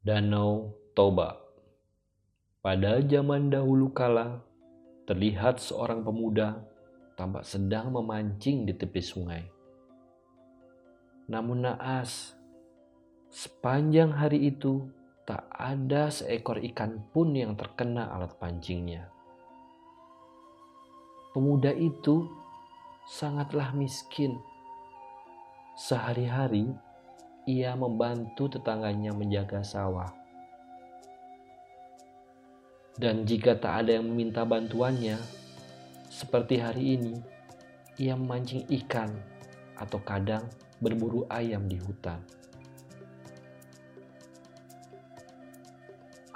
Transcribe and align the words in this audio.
Danau 0.00 0.72
Toba 0.96 1.36
Pada 2.64 3.04
zaman 3.04 3.52
dahulu 3.52 3.92
kala, 3.92 4.40
terlihat 5.04 5.60
seorang 5.60 6.00
pemuda 6.00 6.56
tampak 7.20 7.44
sedang 7.44 7.92
memancing 7.92 8.64
di 8.64 8.72
tepi 8.72 8.96
sungai. 9.04 9.44
Namun 11.28 11.68
naas, 11.68 12.32
sepanjang 13.28 14.16
hari 14.16 14.48
itu 14.48 14.88
tak 15.28 15.44
ada 15.52 16.08
seekor 16.08 16.64
ikan 16.72 17.04
pun 17.12 17.36
yang 17.36 17.52
terkena 17.52 18.08
alat 18.08 18.32
pancingnya. 18.40 19.04
Pemuda 21.36 21.76
itu 21.76 22.24
sangatlah 23.04 23.76
miskin. 23.76 24.40
Sehari-hari 25.76 26.72
ia 27.50 27.74
membantu 27.74 28.46
tetangganya 28.46 29.10
menjaga 29.10 29.66
sawah. 29.66 30.06
Dan 32.94 33.26
jika 33.26 33.58
tak 33.58 33.86
ada 33.86 33.98
yang 33.98 34.06
meminta 34.06 34.46
bantuannya, 34.46 35.18
seperti 36.06 36.60
hari 36.60 37.00
ini, 37.00 37.14
ia 37.98 38.14
memancing 38.14 38.68
ikan 38.82 39.10
atau 39.80 39.98
kadang 40.04 40.44
berburu 40.78 41.24
ayam 41.32 41.64
di 41.66 41.80
hutan. 41.80 42.20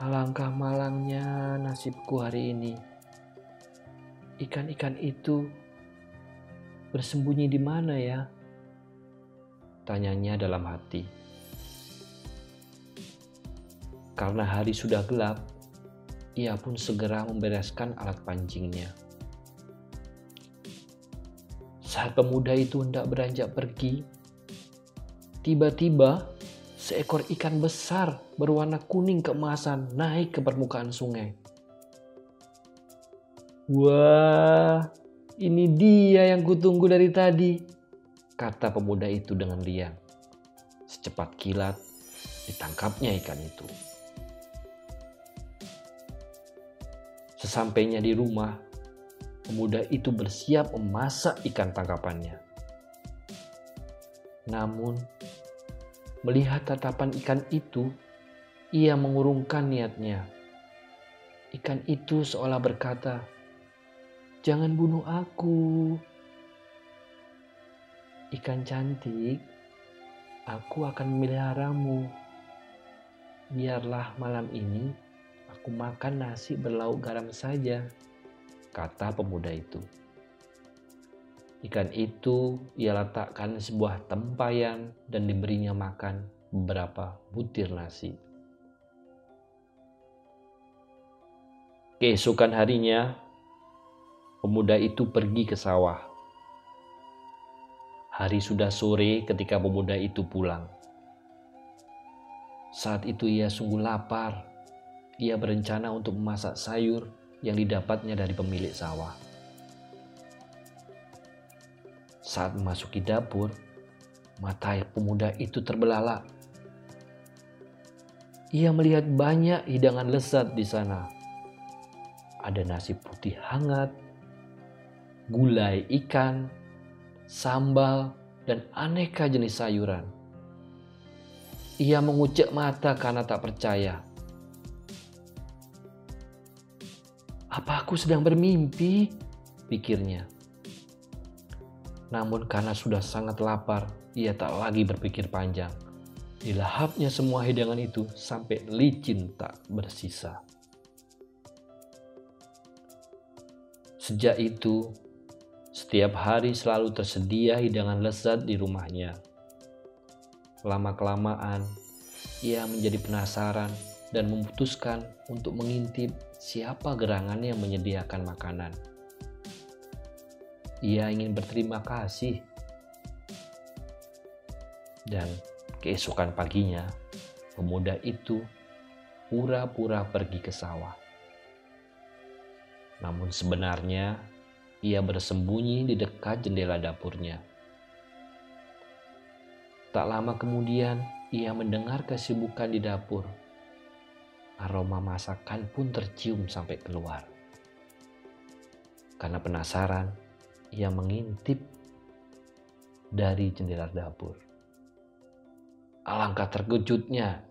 Alangkah 0.00 0.50
malangnya 0.50 1.54
nasibku 1.60 2.18
hari 2.18 2.50
ini. 2.50 2.74
Ikan-ikan 4.42 4.98
itu 4.98 5.46
bersembunyi 6.90 7.46
di 7.46 7.60
mana 7.62 7.94
ya? 7.94 8.26
Tanyanya 9.84 10.40
dalam 10.40 10.64
hati. 10.64 11.04
Karena 14.16 14.48
hari 14.48 14.72
sudah 14.72 15.04
gelap, 15.04 15.44
ia 16.32 16.56
pun 16.56 16.74
segera 16.74 17.28
membereskan 17.28 17.92
alat 18.00 18.16
pancingnya. 18.24 18.90
Saat 21.84 22.16
pemuda 22.18 22.56
itu 22.56 22.82
hendak 22.82 23.06
beranjak 23.06 23.54
pergi, 23.54 24.02
tiba-tiba 25.44 26.26
seekor 26.74 27.22
ikan 27.36 27.60
besar 27.62 28.18
berwarna 28.34 28.82
kuning 28.82 29.22
keemasan 29.22 29.92
naik 29.94 30.34
ke 30.34 30.40
permukaan 30.42 30.90
sungai. 30.90 31.36
Wah, 33.70 34.90
ini 35.40 35.70
dia 35.72 36.34
yang 36.34 36.44
kutunggu 36.44 36.84
dari 36.90 37.08
tadi, 37.08 37.73
kata 38.34 38.74
pemuda 38.74 39.06
itu 39.06 39.34
dengan 39.38 39.62
riang. 39.62 39.94
Secepat 40.84 41.38
kilat, 41.38 41.78
ditangkapnya 42.50 43.14
ikan 43.22 43.38
itu. 43.38 43.66
Sesampainya 47.38 48.00
di 48.02 48.16
rumah, 48.16 48.56
pemuda 49.46 49.84
itu 49.92 50.10
bersiap 50.10 50.74
memasak 50.74 51.44
ikan 51.52 51.70
tangkapannya. 51.70 52.40
Namun, 54.50 54.96
melihat 56.24 56.64
tatapan 56.64 57.12
ikan 57.24 57.40
itu, 57.52 57.92
ia 58.74 58.98
mengurungkan 58.98 59.70
niatnya. 59.70 60.26
Ikan 61.54 61.86
itu 61.86 62.26
seolah 62.26 62.58
berkata, 62.58 63.22
"Jangan 64.42 64.74
bunuh 64.74 65.04
aku, 65.06 65.94
ikan 68.34 68.66
cantik. 68.66 69.38
Aku 70.44 70.84
akan 70.84 71.06
memeliharamu. 71.16 72.10
Biarlah 73.54 74.12
malam 74.20 74.50
ini 74.52 75.04
Aku 75.64 75.72
makan 75.72 76.20
nasi 76.20 76.60
berlauk 76.60 77.00
garam 77.00 77.32
saja, 77.32 77.88
kata 78.68 79.16
pemuda 79.16 79.48
itu. 79.48 79.80
Ikan 81.64 81.88
itu 81.96 82.60
ia 82.76 82.92
letakkan 82.92 83.56
sebuah 83.56 84.04
tempayan 84.04 84.92
dan 85.08 85.24
diberinya 85.24 85.72
makan 85.72 86.28
beberapa 86.52 87.16
butir 87.32 87.72
nasi. 87.72 88.12
Keesokan 91.96 92.52
harinya, 92.52 93.16
pemuda 94.44 94.76
itu 94.76 95.08
pergi 95.08 95.48
ke 95.48 95.56
sawah. 95.56 96.13
Hari 98.14 98.38
sudah 98.38 98.70
sore 98.70 99.26
ketika 99.26 99.58
pemuda 99.58 99.98
itu 99.98 100.22
pulang. 100.22 100.70
Saat 102.70 103.10
itu 103.10 103.26
ia 103.26 103.50
sungguh 103.50 103.82
lapar 103.82 104.54
ia 105.14 105.38
berencana 105.38 105.94
untuk 105.94 106.18
memasak 106.18 106.58
sayur 106.58 107.06
yang 107.38 107.54
didapatnya 107.54 108.18
dari 108.18 108.34
pemilik 108.34 108.74
sawah. 108.74 109.14
Saat 112.18 112.58
memasuki 112.58 112.98
dapur, 112.98 113.54
mata 114.42 114.74
pemuda 114.90 115.30
itu 115.38 115.62
terbelalak. 115.62 116.26
Ia 118.50 118.74
melihat 118.74 119.06
banyak 119.06 119.70
hidangan 119.70 120.10
lezat 120.10 120.54
di 120.58 120.66
sana. 120.66 121.06
Ada 122.42 122.66
nasi 122.66 122.98
putih 122.98 123.38
hangat, 123.38 123.94
gulai 125.30 125.86
ikan, 126.02 126.50
sambal, 127.28 128.12
dan 128.44 128.64
aneka 128.76 129.28
jenis 129.28 129.60
sayuran. 129.60 130.04
Ia 131.80 131.98
mengucek 131.98 132.54
mata 132.54 132.94
karena 132.94 133.26
tak 133.26 133.42
percaya 133.42 134.14
Apa 137.54 137.86
aku 137.86 137.94
sedang 137.94 138.26
bermimpi? 138.26 139.14
Pikirnya. 139.70 140.26
Namun 142.10 142.50
karena 142.50 142.74
sudah 142.74 142.98
sangat 142.98 143.38
lapar, 143.38 143.86
ia 144.18 144.34
tak 144.34 144.58
lagi 144.58 144.82
berpikir 144.82 145.30
panjang. 145.30 145.70
Dilahapnya 146.42 147.06
semua 147.14 147.46
hidangan 147.46 147.78
itu 147.78 148.10
sampai 148.10 148.66
licin 148.66 149.38
tak 149.38 149.54
bersisa. 149.70 150.42
Sejak 154.02 154.34
itu, 154.42 154.90
setiap 155.74 156.14
hari 156.14 156.54
selalu 156.54 156.94
tersedia 156.94 157.58
hidangan 157.58 157.98
lezat 157.98 158.46
di 158.46 158.54
rumahnya. 158.54 159.18
Lama-kelamaan, 160.62 161.66
ia 162.46 162.62
menjadi 162.70 162.94
penasaran 163.02 163.74
dan 164.14 164.30
memutuskan 164.30 165.02
untuk 165.26 165.58
mengintip 165.58 166.14
siapa 166.38 166.94
gerangan 166.94 167.42
yang 167.42 167.58
menyediakan 167.58 168.22
makanan. 168.22 168.70
Ia 170.78 171.10
ingin 171.10 171.34
berterima 171.34 171.82
kasih. 171.82 172.38
Dan 175.02 175.26
keesokan 175.82 176.38
paginya, 176.38 176.86
pemuda 177.58 177.98
itu 178.06 178.46
pura-pura 179.26 180.06
pergi 180.06 180.38
ke 180.38 180.54
sawah. 180.54 180.94
Namun 183.02 183.34
sebenarnya 183.34 184.33
ia 184.84 185.00
bersembunyi 185.00 185.88
di 185.88 185.96
dekat 185.96 186.44
jendela 186.44 186.76
dapurnya. 186.76 187.40
Tak 189.96 190.04
lama 190.04 190.36
kemudian, 190.36 191.00
ia 191.32 191.56
mendengar 191.56 192.04
kesibukan 192.04 192.68
di 192.68 192.84
dapur 192.84 193.24
aroma 194.54 195.02
masakan 195.02 195.66
pun 195.66 195.90
tercium 195.90 196.46
sampai 196.46 196.78
keluar. 196.78 197.26
Karena 199.18 199.42
penasaran, 199.42 200.14
ia 200.70 200.90
mengintip 200.94 201.58
dari 203.10 203.50
jendela 203.50 203.90
dapur. 203.90 204.38
Alangkah 206.06 206.46
terkejutnya 206.46 207.42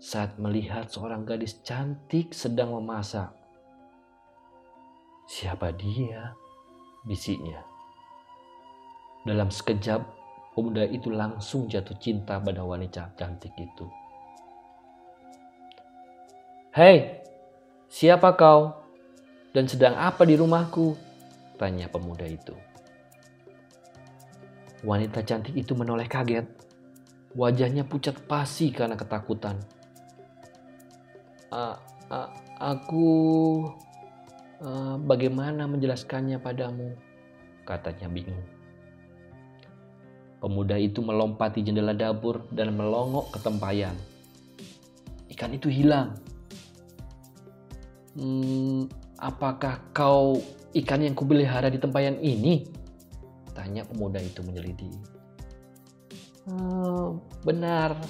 saat 0.00 0.38
melihat 0.40 0.88
seorang 0.88 1.26
gadis 1.28 1.60
cantik 1.60 2.32
sedang 2.32 2.72
memasak. 2.78 3.35
Siapa 5.26 5.74
dia? 5.74 6.34
bisiknya. 7.06 7.62
Dalam 9.22 9.48
sekejap, 9.48 10.02
pemuda 10.52 10.82
itu 10.82 11.08
langsung 11.14 11.70
jatuh 11.70 11.94
cinta 12.02 12.42
pada 12.42 12.66
wanita 12.66 13.14
cantik 13.14 13.54
itu. 13.54 13.86
Hei, 16.74 17.24
siapa 17.88 18.36
kau? 18.36 18.74
Dan 19.54 19.64
sedang 19.64 19.96
apa 19.96 20.28
di 20.28 20.36
rumahku? 20.36 20.92
Tanya 21.56 21.88
pemuda 21.88 22.28
itu. 22.28 22.52
Wanita 24.84 25.24
cantik 25.24 25.56
itu 25.56 25.72
menoleh 25.72 26.04
kaget. 26.04 26.44
Wajahnya 27.32 27.88
pucat 27.88 28.20
pasi 28.28 28.68
karena 28.68 28.92
ketakutan. 28.92 29.56
A, 31.48 31.80
a, 32.12 32.18
aku 32.60 33.08
a, 34.62 34.96
bagaimana 35.00 35.64
menjelaskannya 35.68 36.40
padamu? 36.40 36.94
Katanya 37.66 38.06
bingung. 38.08 38.44
Pemuda 40.38 40.76
itu 40.78 41.00
melompati 41.02 41.64
jendela 41.64 41.96
dapur 41.96 42.44
dan 42.52 42.76
melongok 42.76 43.34
ke 43.34 43.38
tempayan 43.42 43.96
ikan 45.36 45.52
itu 45.52 45.68
hilang. 45.68 46.16
Hmm, 48.16 48.88
apakah 49.20 49.84
kau 49.92 50.40
ikan 50.72 51.04
yang 51.04 51.12
kupelihara 51.12 51.68
di 51.68 51.76
tempayan 51.76 52.16
ini? 52.24 52.64
Tanya 53.52 53.84
pemuda 53.84 54.16
itu 54.16 54.40
menyelidiki. 54.40 54.96
Oh, 56.48 57.20
benar, 57.44 58.00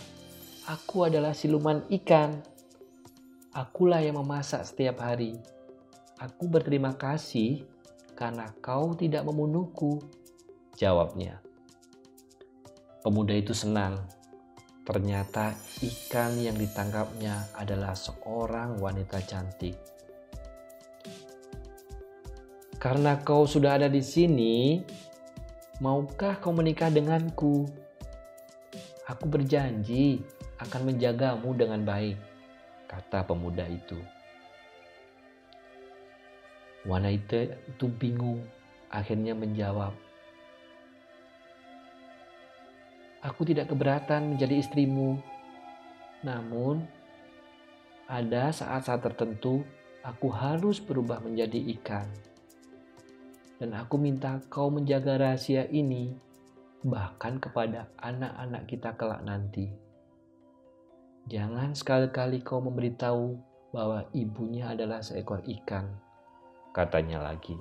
aku 0.71 1.11
adalah 1.11 1.35
siluman 1.35 1.83
ikan. 1.99 2.39
Akulah 3.51 3.99
yang 3.99 4.23
memasak 4.23 4.63
setiap 4.63 5.03
hari. 5.03 5.35
Aku 6.17 6.49
berterima 6.49 6.97
kasih 6.97 7.69
karena 8.17 8.49
kau 8.65 8.97
tidak 8.97 9.29
membunuhku. 9.29 10.01
Jawabnya. 10.81 11.45
Pemuda 13.05 13.37
itu 13.37 13.53
senang. 13.53 14.01
Ternyata 14.89 15.53
ikan 15.85 16.41
yang 16.41 16.57
ditangkapnya 16.57 17.53
adalah 17.53 17.93
seorang 17.93 18.81
wanita 18.81 19.21
cantik. 19.29 19.77
Karena 22.81 23.21
kau 23.21 23.45
sudah 23.45 23.77
ada 23.77 23.93
di 23.93 24.01
sini, 24.01 24.81
maukah 25.85 26.41
kau 26.41 26.57
menikah 26.57 26.89
denganku? 26.89 27.69
Aku 29.05 29.29
berjanji 29.29 30.25
akan 30.65 30.93
menjagamu 30.93 31.53
dengan 31.53 31.85
baik, 31.85 32.17
kata 32.89 33.29
pemuda 33.29 33.69
itu. 33.69 34.16
Wanita 36.87 37.51
itu 37.67 37.87
bingung, 37.91 38.47
akhirnya 38.89 39.35
menjawab, 39.35 39.93
Aku 43.27 43.43
tidak 43.43 43.75
keberatan 43.75 44.39
menjadi 44.39 44.63
istrimu. 44.63 45.19
Namun, 46.23 46.87
ada 48.07 48.55
saat-saat 48.55 49.03
tertentu 49.03 49.67
aku 50.07 50.31
harus 50.31 50.79
berubah 50.79 51.19
menjadi 51.19 51.59
ikan 51.75 52.07
dan 53.57 53.73
aku 53.73 53.97
minta 53.97 54.41
kau 54.53 54.69
menjaga 54.69 55.17
rahasia 55.17 55.65
ini 55.73 56.13
bahkan 56.87 57.41
kepada 57.41 57.89
anak-anak 57.99 58.63
kita 58.69 58.95
kelak 58.95 59.25
nanti. 59.25 59.73
Jangan 61.27 61.75
sekali-kali 61.75 62.45
kau 62.47 62.63
memberitahu 62.63 63.35
bahwa 63.75 64.07
ibunya 64.15 64.71
adalah 64.71 65.03
seekor 65.03 65.43
ikan, 65.43 65.91
katanya 66.77 67.33
lagi. 67.33 67.57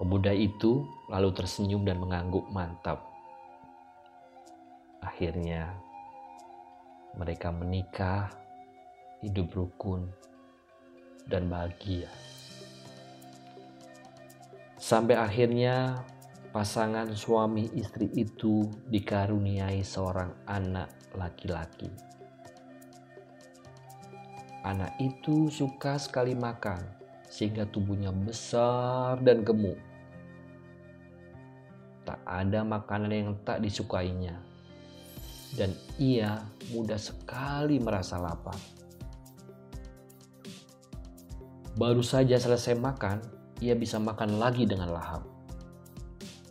Pemuda 0.00 0.32
itu 0.32 0.88
lalu 1.12 1.36
tersenyum 1.36 1.84
dan 1.84 2.00
mengangguk 2.00 2.48
mantap. 2.48 3.04
Akhirnya, 5.04 5.76
mereka 7.12 7.52
menikah, 7.52 8.32
hidup 9.20 9.52
rukun, 9.52 10.08
dan 11.28 11.52
bahagia. 11.52 12.08
Sampai 14.80 15.20
akhirnya 15.20 16.00
pasangan 16.54 17.12
suami 17.12 17.68
istri 17.76 18.08
itu 18.16 18.64
dikaruniai 18.88 19.84
seorang 19.84 20.32
anak 20.48 20.88
laki-laki. 21.12 21.92
Anak 24.68 25.00
itu 25.00 25.48
suka 25.48 25.96
sekali 25.96 26.36
makan 26.36 26.84
sehingga 27.24 27.64
tubuhnya 27.64 28.12
besar 28.12 29.16
dan 29.24 29.40
gemuk. 29.40 29.80
Tak 32.04 32.20
ada 32.28 32.60
makanan 32.68 33.08
yang 33.08 33.32
tak 33.48 33.64
disukainya. 33.64 34.36
Dan 35.56 35.72
ia 35.96 36.44
mudah 36.76 37.00
sekali 37.00 37.80
merasa 37.80 38.20
lapar. 38.20 38.60
Baru 41.80 42.04
saja 42.04 42.36
selesai 42.36 42.76
makan, 42.76 43.24
ia 43.64 43.72
bisa 43.72 43.96
makan 43.96 44.36
lagi 44.36 44.68
dengan 44.68 44.92
lahap. 44.92 45.24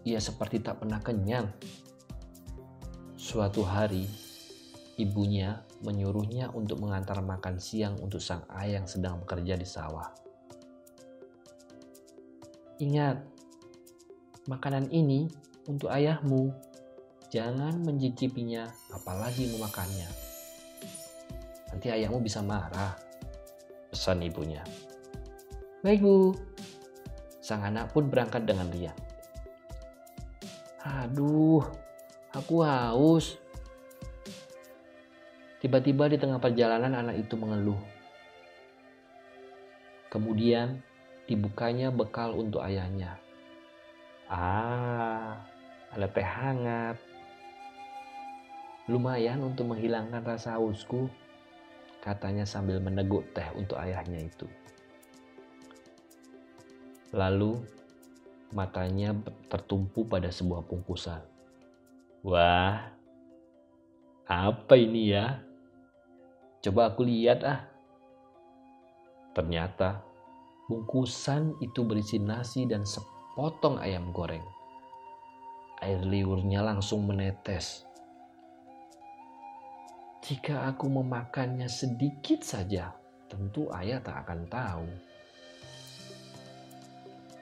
Ia 0.09 0.17
seperti 0.17 0.65
tak 0.65 0.81
pernah 0.81 0.97
kenyang. 1.05 1.53
Suatu 3.13 3.61
hari, 3.61 4.09
ibunya 4.97 5.61
menyuruhnya 5.85 6.49
untuk 6.57 6.81
mengantar 6.81 7.21
makan 7.21 7.61
siang 7.61 8.01
untuk 8.01 8.17
sang 8.17 8.41
ayah 8.57 8.81
yang 8.81 8.89
sedang 8.89 9.21
bekerja 9.21 9.53
di 9.53 9.65
sawah. 9.65 10.09
Ingat, 12.81 13.21
makanan 14.49 14.89
ini 14.89 15.29
untuk 15.69 15.89
ayahmu. 15.89 16.53
Jangan 17.29 17.81
mencicipinya, 17.81 18.69
apalagi 18.93 19.49
memakannya. 19.53 20.09
Nanti 21.73 21.87
ayahmu 21.93 22.21
bisa 22.21 22.41
marah. 22.41 22.97
Pesan 23.89 24.23
ibunya. 24.25 24.61
Baik, 25.81 26.01
Bu. 26.01 26.33
Sang 27.41 27.63
anak 27.63 27.93
pun 27.93 28.09
berangkat 28.09 28.45
dengan 28.45 28.69
riang. 28.73 28.97
Aduh, 30.83 31.63
aku 32.31 32.63
haus. 32.63 33.39
Tiba-tiba 35.57 36.05
di 36.05 36.21
tengah 36.21 36.37
perjalanan 36.37 36.93
anak 36.93 37.17
itu 37.17 37.33
mengeluh. 37.33 37.81
Kemudian 40.13 40.85
dibukanya 41.25 41.89
bekal 41.89 42.37
untuk 42.37 42.61
ayahnya. 42.61 43.17
Ah, 44.29 45.41
ada 45.89 46.07
teh 46.07 46.21
hangat. 46.21 47.01
Lumayan 48.87 49.43
untuk 49.43 49.73
menghilangkan 49.73 50.23
rasa 50.23 50.55
hausku, 50.55 51.09
katanya 51.99 52.47
sambil 52.47 52.79
meneguk 52.79 53.25
teh 53.33 53.49
untuk 53.57 53.81
ayahnya 53.81 54.23
itu. 54.29 54.47
Lalu 57.11 57.59
matanya 58.53 59.11
tertumpu 59.51 60.07
pada 60.07 60.31
sebuah 60.31 60.63
bungkusan. 60.69 61.19
Wah, 62.23 62.93
apa 64.27 64.73
ini 64.79 65.11
ya? 65.11 65.46
Coba 66.61 66.93
aku 66.93 67.05
lihat 67.05 67.45
ah. 67.45 67.65
Ternyata 69.37 70.01
bungkusan 70.65 71.61
itu 71.61 71.85
berisi 71.85 72.17
nasi 72.17 72.65
dan 72.65 72.81
sepotong 72.83 73.77
ayam 73.77 74.09
goreng. 74.09 74.43
Air 75.77 76.01
liurnya 76.01 76.65
langsung 76.65 77.05
menetes. 77.05 77.85
Jika 80.25 80.67
aku 80.73 80.89
memakannya 80.89 81.69
sedikit 81.69 82.41
saja, 82.43 82.91
tentu 83.29 83.69
ayah 83.71 84.01
tak 84.01 84.25
akan 84.25 84.41
tahu. 84.49 84.87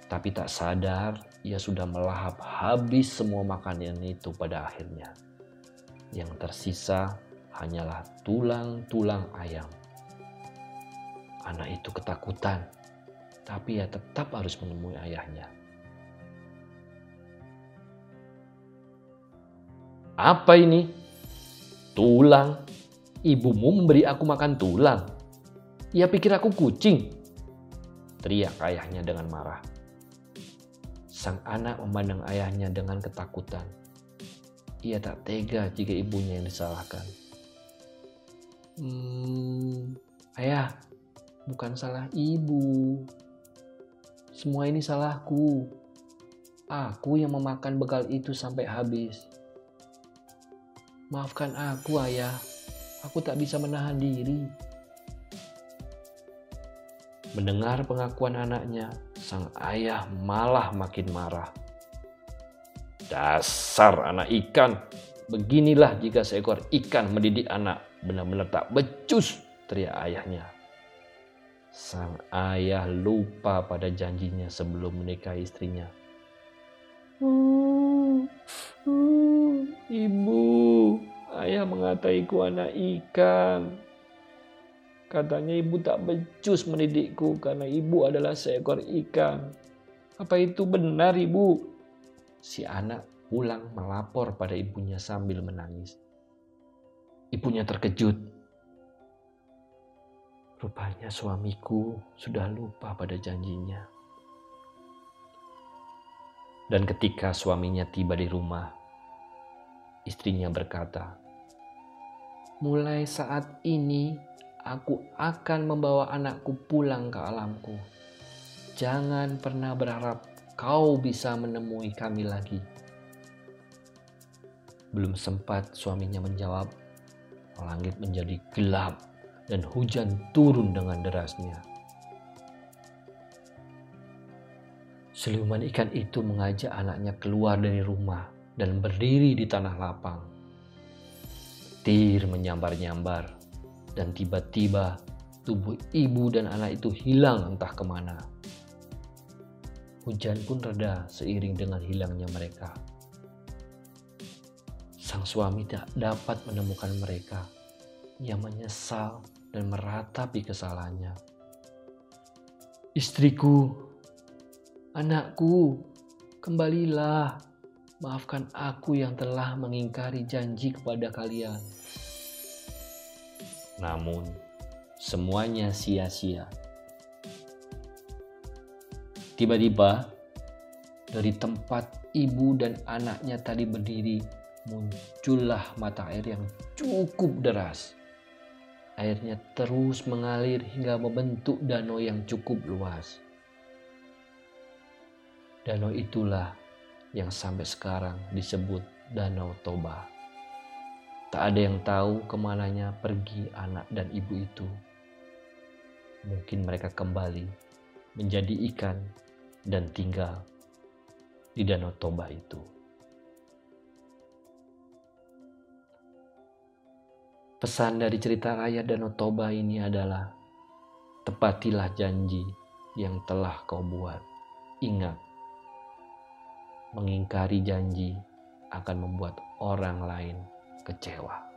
Tapi 0.05 0.29
tak 0.29 0.51
sadar, 0.51 1.17
ia 1.41 1.57
sudah 1.57 1.89
melahap 1.89 2.37
habis 2.43 3.09
semua 3.09 3.41
makanan 3.41 3.97
itu 4.05 4.29
pada 4.35 4.69
akhirnya. 4.69 5.15
Yang 6.13 6.31
tersisa 6.37 7.17
hanyalah 7.55 8.03
tulang-tulang 8.27 9.31
ayam. 9.39 9.67
Anak 11.45 11.79
itu 11.79 11.89
ketakutan, 11.93 12.67
tapi 13.47 13.79
ia 13.79 13.87
tetap 13.87 14.33
harus 14.33 14.57
menemui 14.59 14.97
ayahnya. 14.97 15.47
Apa 20.15 20.55
ini? 20.55 20.89
Tulang. 21.95 22.63
Ibumu 23.25 23.83
memberi 23.83 24.07
aku 24.07 24.23
makan 24.23 24.55
tulang. 24.55 25.01
Ia 25.95 26.07
pikir 26.07 26.31
aku 26.35 26.51
kucing. 26.55 27.11
Teriak 28.23 28.57
ayahnya 28.63 29.03
dengan 29.03 29.27
marah. 29.29 29.61
Sang 31.09 31.39
anak 31.43 31.79
memandang 31.83 32.21
ayahnya 32.31 32.71
dengan 32.71 32.99
ketakutan. 33.01 33.65
Ia 34.85 35.01
tak 35.01 35.25
tega 35.25 35.67
jika 35.73 35.93
ibunya 35.93 36.37
yang 36.37 36.45
disalahkan. 36.45 37.24
Hmm, 38.75 39.95
ayah, 40.35 40.75
bukan 41.47 41.79
salah 41.79 42.11
ibu. 42.11 42.99
Semua 44.35 44.67
ini 44.67 44.83
salahku. 44.83 45.63
Aku 46.67 47.15
yang 47.15 47.31
memakan 47.31 47.79
bekal 47.79 48.03
itu 48.11 48.35
sampai 48.35 48.67
habis. 48.67 49.31
Maafkan 51.07 51.55
aku, 51.55 52.03
ayah. 52.03 52.35
Aku 53.07 53.23
tak 53.23 53.39
bisa 53.39 53.55
menahan 53.55 53.95
diri. 53.95 54.43
Mendengar 57.31 57.87
pengakuan 57.87 58.35
anaknya, 58.35 58.91
sang 59.15 59.47
ayah 59.63 60.03
malah 60.19 60.75
makin 60.75 61.07
marah. 61.15 61.47
Dasar 63.07 64.03
anak 64.03 64.27
ikan, 64.27 64.75
beginilah 65.31 65.95
jika 66.03 66.27
seekor 66.27 66.59
ikan 66.75 67.15
mendidik 67.15 67.47
anak, 67.47 67.79
benar-benar 68.05 68.47
tak 68.53 68.69
becus, 68.71 69.41
teriak 69.65 69.97
ayahnya. 70.05 70.45
Sang 71.75 72.15
ayah 72.31 72.87
lupa 72.87 73.65
pada 73.65 73.91
janjinya 73.91 74.47
sebelum 74.47 75.03
menikahi 75.03 75.43
istrinya. 75.43 75.89
Uh, 77.19 78.23
uh, 78.87 79.55
ibu, 79.91 80.55
Ayah 81.35 81.67
mengataiku 81.67 82.47
anak 82.47 82.71
ikan. 82.71 83.75
Katanya 85.11 85.59
ibu 85.59 85.75
tak 85.83 85.99
becus 86.07 86.63
mendidikku 86.63 87.43
karena 87.43 87.67
ibu 87.67 88.07
adalah 88.07 88.31
seekor 88.39 88.79
ikan. 88.79 89.51
Apa 90.15 90.39
itu 90.39 90.63
benar 90.63 91.11
ibu? 91.19 91.59
Si 92.39 92.63
anak 92.63 93.03
pulang 93.27 93.67
melapor 93.75 94.39
pada 94.39 94.55
ibunya 94.55 94.95
sambil 94.95 95.43
menangis. 95.43 95.99
Ibunya 97.35 97.67
terkejut. 97.67 98.15
Rupanya 100.55 101.11
suamiku 101.11 101.99
sudah 102.15 102.47
lupa 102.47 102.95
pada 102.95 103.19
janjinya. 103.19 103.83
Dan 106.71 106.87
ketika 106.87 107.35
suaminya 107.35 107.83
tiba 107.91 108.15
di 108.15 108.31
rumah, 108.31 108.71
istrinya 110.07 110.47
berkata, 110.47 111.19
"Mulai 112.63 113.03
saat 113.03 113.59
ini 113.67 114.15
aku 114.63 115.03
akan 115.19 115.75
membawa 115.75 116.07
anakku 116.15 116.55
pulang 116.71 117.11
ke 117.11 117.19
alamku. 117.19 117.75
Jangan 118.79 119.43
pernah 119.43 119.75
berharap 119.75 120.23
kau 120.55 120.95
bisa 120.95 121.35
menemui 121.35 121.91
kami 121.91 122.23
lagi. 122.23 122.63
Belum 124.95 125.19
sempat 125.19 125.75
suaminya 125.75 126.23
menjawab, 126.23 126.84
langit 127.63 127.95
menjadi 128.01 128.35
gelap 128.51 128.99
dan 129.47 129.61
hujan 129.63 130.19
turun 130.33 130.73
dengan 130.73 130.99
derasnya. 131.05 131.61
Siluman 135.15 135.63
ikan 135.71 135.87
itu 135.95 136.19
mengajak 136.19 136.75
anaknya 136.75 137.15
keluar 137.23 137.55
dari 137.55 137.79
rumah 137.79 138.27
dan 138.59 138.83
berdiri 138.83 139.31
di 139.31 139.47
tanah 139.47 139.75
lapang. 139.79 140.19
Tir 141.87 142.27
menyambar-nyambar 142.27 143.23
dan 143.95 144.11
tiba-tiba 144.11 144.99
tubuh 145.47 145.79
ibu 145.95 146.27
dan 146.33 146.51
anak 146.51 146.81
itu 146.81 146.91
hilang 146.91 147.55
entah 147.55 147.71
ke 147.71 147.83
mana. 147.87 148.17
Hujan 150.03 150.37
pun 150.43 150.59
reda 150.61 151.07
seiring 151.07 151.55
dengan 151.55 151.79
hilangnya 151.79 152.27
mereka. 152.35 152.69
Sang 155.05 155.21
suami 155.21 155.69
tak 155.69 155.85
dapat 155.93 156.41
menemukan 156.49 156.89
mereka. 156.97 157.45
Ia 158.25 158.33
menyesal 158.41 159.21
dan 159.53 159.69
meratapi 159.69 160.41
kesalahannya. 160.41 161.13
Istriku, 162.97 163.69
anakku, 164.97 165.77
kembalilah. 166.41 167.37
Maafkan 168.01 168.49
aku 168.49 168.97
yang 168.97 169.13
telah 169.13 169.53
mengingkari 169.53 170.25
janji 170.25 170.73
kepada 170.73 171.13
kalian. 171.13 171.61
Namun, 173.77 174.25
semuanya 174.97 175.69
sia-sia. 175.69 176.49
Tiba-tiba, 179.37 180.09
dari 181.13 181.29
tempat 181.29 182.09
ibu 182.17 182.57
dan 182.57 182.73
anaknya 182.89 183.37
tadi 183.37 183.63
berdiri, 183.69 184.44
muncullah 184.65 185.77
mata 185.77 186.09
air 186.09 186.33
yang 186.37 186.43
cukup 186.73 187.41
deras. 187.45 187.93
Airnya 188.97 189.37
terus 189.53 190.07
mengalir 190.09 190.63
hingga 190.63 190.97
membentuk 190.97 191.61
danau 191.61 192.01
yang 192.01 192.23
cukup 192.25 192.57
luas. 192.65 193.21
Danau 195.65 195.89
itulah 195.89 196.53
yang 197.15 197.31
sampai 197.33 197.65
sekarang 197.65 198.17
disebut 198.35 198.83
Danau 199.13 199.53
Toba. 199.61 200.05
Tak 201.29 201.51
ada 201.51 201.59
yang 201.59 201.77
tahu 201.81 202.21
ke 202.25 202.35
mananya 202.37 202.93
pergi 203.01 203.49
anak 203.53 203.85
dan 203.89 204.09
ibu 204.13 204.45
itu. 204.45 204.67
Mungkin 206.25 206.65
mereka 206.65 206.89
kembali 206.93 207.45
menjadi 208.17 208.55
ikan 208.73 208.97
dan 209.65 209.89
tinggal 209.93 210.41
di 211.53 211.65
Danau 211.65 211.93
Toba 211.97 212.29
itu. 212.29 212.74
Pesan 217.55 218.03
dari 218.03 218.19
cerita 218.19 218.51
rakyat 218.51 218.83
Danau 218.83 219.15
Toba 219.15 219.47
ini 219.47 219.79
adalah 219.79 220.27
tepatilah 221.23 221.87
janji 221.95 222.43
yang 222.99 223.23
telah 223.23 223.63
kau 223.63 223.79
buat. 223.79 224.19
Ingat, 224.83 225.15
mengingkari 226.91 227.63
janji 227.63 228.11
akan 228.75 229.07
membuat 229.07 229.39
orang 229.63 230.03
lain 230.03 230.37
kecewa. 230.83 231.54